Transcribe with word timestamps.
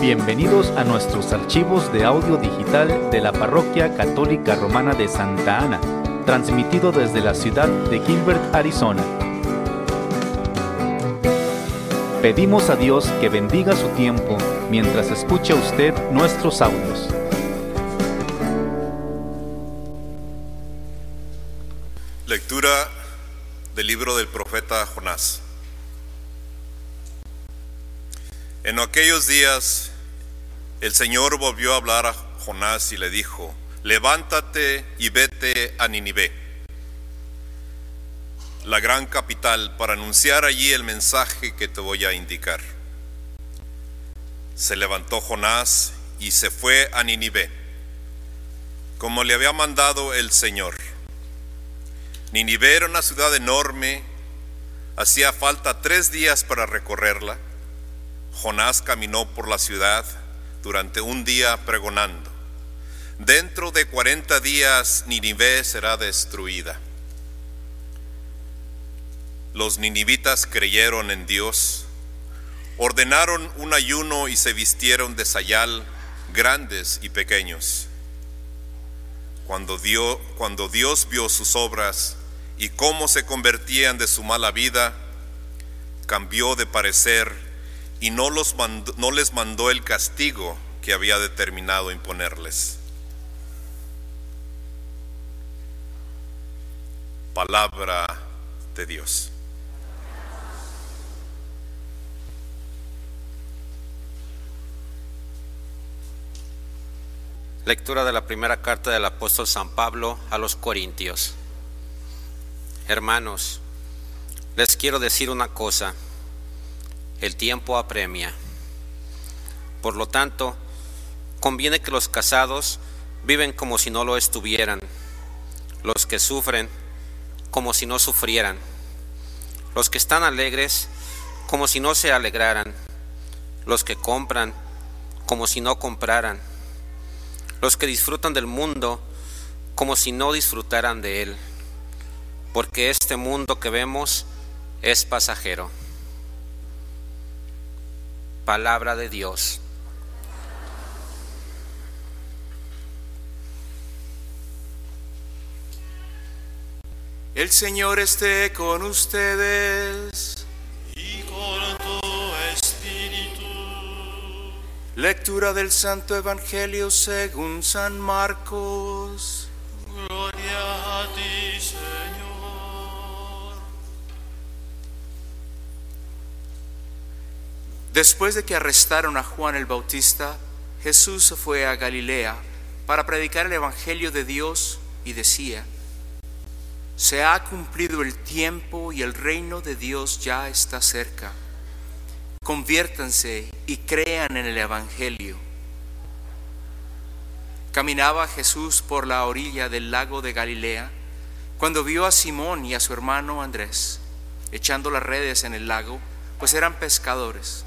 Bienvenidos 0.00 0.68
a 0.78 0.84
nuestros 0.84 1.30
archivos 1.30 1.92
de 1.92 2.04
audio 2.04 2.38
digital 2.38 3.10
de 3.10 3.20
la 3.20 3.32
Parroquia 3.32 3.94
Católica 3.98 4.54
Romana 4.54 4.94
de 4.94 5.08
Santa 5.08 5.58
Ana, 5.58 5.78
transmitido 6.24 6.90
desde 6.90 7.20
la 7.20 7.34
ciudad 7.34 7.68
de 7.68 8.00
Gilbert, 8.00 8.54
Arizona. 8.54 9.04
Pedimos 12.22 12.70
a 12.70 12.76
Dios 12.76 13.10
que 13.20 13.28
bendiga 13.28 13.76
su 13.76 13.88
tiempo 13.88 14.38
mientras 14.70 15.10
escucha 15.10 15.54
usted 15.54 15.92
nuestros 16.12 16.62
audios. 16.62 17.10
Lectura 22.26 22.88
del 23.74 23.86
libro 23.86 24.16
del 24.16 24.28
profeta 24.28 24.86
Jonás. 24.86 25.42
En 28.62 28.78
aquellos 28.78 29.26
días 29.26 29.90
el 30.82 30.92
Señor 30.94 31.38
volvió 31.38 31.72
a 31.72 31.76
hablar 31.76 32.04
a 32.04 32.12
Jonás 32.12 32.92
y 32.92 32.98
le 32.98 33.08
dijo, 33.08 33.54
levántate 33.84 34.84
y 34.98 35.08
vete 35.08 35.74
a 35.78 35.88
Ninive, 35.88 36.30
la 38.66 38.78
gran 38.80 39.06
capital, 39.06 39.76
para 39.78 39.94
anunciar 39.94 40.44
allí 40.44 40.72
el 40.72 40.84
mensaje 40.84 41.56
que 41.56 41.68
te 41.68 41.80
voy 41.80 42.04
a 42.04 42.12
indicar. 42.12 42.60
Se 44.54 44.76
levantó 44.76 45.22
Jonás 45.22 45.94
y 46.18 46.32
se 46.32 46.50
fue 46.50 46.90
a 46.92 47.02
Ninive, 47.02 47.50
como 48.98 49.24
le 49.24 49.32
había 49.32 49.54
mandado 49.54 50.12
el 50.12 50.30
Señor. 50.30 50.76
Ninive 52.32 52.76
era 52.76 52.84
una 52.84 53.00
ciudad 53.00 53.34
enorme, 53.34 54.02
hacía 54.96 55.32
falta 55.32 55.80
tres 55.80 56.12
días 56.12 56.44
para 56.44 56.66
recorrerla 56.66 57.38
Jonás 58.32 58.82
caminó 58.82 59.28
por 59.34 59.48
la 59.48 59.58
ciudad 59.58 60.04
durante 60.62 61.00
un 61.00 61.24
día 61.24 61.56
pregonando, 61.64 62.30
dentro 63.18 63.70
de 63.70 63.86
cuarenta 63.86 64.40
días 64.40 65.04
Ninive 65.06 65.62
será 65.64 65.96
destruida. 65.96 66.78
Los 69.52 69.78
ninivitas 69.78 70.46
creyeron 70.46 71.10
en 71.10 71.26
Dios, 71.26 71.84
ordenaron 72.78 73.50
un 73.56 73.74
ayuno 73.74 74.28
y 74.28 74.36
se 74.36 74.52
vistieron 74.52 75.16
de 75.16 75.24
sayal, 75.24 75.84
grandes 76.32 77.00
y 77.02 77.08
pequeños. 77.08 77.88
Cuando, 79.46 79.80
cuando 80.36 80.68
Dios 80.68 81.08
vio 81.10 81.28
sus 81.28 81.56
obras 81.56 82.16
y 82.58 82.68
cómo 82.68 83.08
se 83.08 83.26
convertían 83.26 83.98
de 83.98 84.06
su 84.06 84.22
mala 84.22 84.52
vida, 84.52 84.94
cambió 86.06 86.54
de 86.54 86.66
parecer 86.66 87.49
y 88.00 88.10
no, 88.10 88.30
los 88.30 88.56
no 88.96 89.10
les 89.10 89.34
mandó 89.34 89.70
el 89.70 89.84
castigo 89.84 90.56
que 90.82 90.94
había 90.94 91.18
determinado 91.18 91.92
imponerles. 91.92 92.78
Palabra 97.34 98.18
de 98.74 98.86
Dios. 98.86 99.30
Lectura 107.66 108.04
de 108.04 108.12
la 108.12 108.26
primera 108.26 108.62
carta 108.62 108.90
del 108.90 109.04
apóstol 109.04 109.46
San 109.46 109.68
Pablo 109.68 110.18
a 110.30 110.38
los 110.38 110.56
Corintios. 110.56 111.34
Hermanos, 112.88 113.60
les 114.56 114.76
quiero 114.76 114.98
decir 114.98 115.30
una 115.30 115.48
cosa 115.48 115.94
el 117.20 117.36
tiempo 117.36 117.76
apremia. 117.76 118.32
Por 119.82 119.96
lo 119.96 120.06
tanto, 120.06 120.56
conviene 121.38 121.80
que 121.80 121.90
los 121.90 122.08
casados 122.08 122.80
viven 123.24 123.52
como 123.52 123.78
si 123.78 123.90
no 123.90 124.04
lo 124.04 124.16
estuvieran, 124.16 124.80
los 125.82 126.06
que 126.06 126.18
sufren 126.18 126.68
como 127.50 127.74
si 127.74 127.86
no 127.86 127.98
sufrieran, 127.98 128.58
los 129.74 129.90
que 129.90 129.98
están 129.98 130.22
alegres 130.22 130.88
como 131.46 131.68
si 131.68 131.80
no 131.80 131.94
se 131.94 132.12
alegraran, 132.12 132.74
los 133.66 133.84
que 133.84 133.96
compran 133.96 134.54
como 135.26 135.46
si 135.46 135.60
no 135.60 135.78
compraran, 135.78 136.40
los 137.60 137.76
que 137.76 137.86
disfrutan 137.86 138.32
del 138.32 138.46
mundo 138.46 139.00
como 139.74 139.96
si 139.96 140.12
no 140.12 140.32
disfrutaran 140.32 141.02
de 141.02 141.22
él, 141.22 141.36
porque 142.54 142.90
este 142.90 143.16
mundo 143.16 143.60
que 143.60 143.68
vemos 143.68 144.24
es 144.82 145.04
pasajero 145.04 145.70
palabra 148.50 148.96
de 148.96 149.08
Dios. 149.08 149.60
El 157.36 157.48
Señor 157.52 158.00
esté 158.00 158.52
con 158.52 158.82
ustedes. 158.82 160.44
Y 160.96 161.22
con 161.22 161.78
tu 161.78 162.34
espíritu. 162.52 163.44
Lectura 164.96 165.52
del 165.52 165.70
Santo 165.70 166.16
Evangelio 166.16 166.90
según 166.90 167.62
San 167.62 168.00
Marcos. 168.00 169.48
Gloria 170.08 171.02
a 171.02 171.06
ti, 171.14 171.60
Señor. 171.60 172.09
Después 178.00 178.34
de 178.34 178.46
que 178.46 178.56
arrestaron 178.56 179.18
a 179.18 179.22
Juan 179.22 179.54
el 179.56 179.66
Bautista, 179.66 180.38
Jesús 180.82 181.34
fue 181.36 181.66
a 181.66 181.76
Galilea 181.76 182.34
para 182.86 183.04
predicar 183.04 183.44
el 183.44 183.52
Evangelio 183.52 184.10
de 184.10 184.24
Dios 184.24 184.78
y 185.04 185.12
decía, 185.12 185.66
se 186.96 187.22
ha 187.22 187.44
cumplido 187.44 188.00
el 188.00 188.14
tiempo 188.14 188.90
y 188.90 189.02
el 189.02 189.12
reino 189.12 189.60
de 189.60 189.76
Dios 189.76 190.18
ya 190.20 190.48
está 190.48 190.80
cerca. 190.80 191.32
Conviértanse 192.42 193.50
y 193.66 193.76
crean 193.76 194.34
en 194.38 194.46
el 194.46 194.56
Evangelio. 194.56 195.36
Caminaba 197.70 198.26
Jesús 198.28 198.80
por 198.80 199.06
la 199.06 199.26
orilla 199.26 199.68
del 199.68 199.90
lago 199.90 200.22
de 200.22 200.32
Galilea 200.32 200.90
cuando 201.58 201.84
vio 201.84 202.06
a 202.06 202.12
Simón 202.12 202.64
y 202.64 202.74
a 202.74 202.80
su 202.80 202.94
hermano 202.94 203.42
Andrés 203.42 204.00
echando 204.52 204.90
las 204.90 205.02
redes 205.02 205.44
en 205.44 205.52
el 205.52 205.68
lago, 205.68 206.00
pues 206.38 206.54
eran 206.54 206.78
pescadores. 206.78 207.66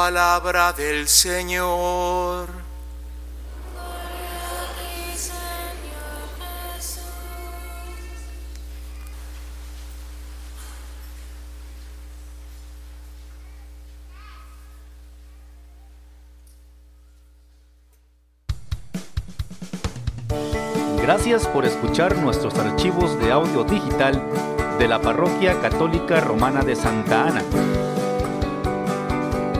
Palabra 0.00 0.72
del 0.72 1.06
Señor. 1.08 2.48
Gracias 21.02 21.46
por 21.46 21.66
escuchar 21.66 22.16
nuestros 22.16 22.54
archivos 22.54 23.18
de 23.20 23.32
audio 23.32 23.64
digital 23.64 24.18
de 24.78 24.88
la 24.88 24.98
Parroquia 25.02 25.60
Católica 25.60 26.20
Romana 26.20 26.62
de 26.62 26.74
Santa 26.74 27.26
Ana. 27.26 27.99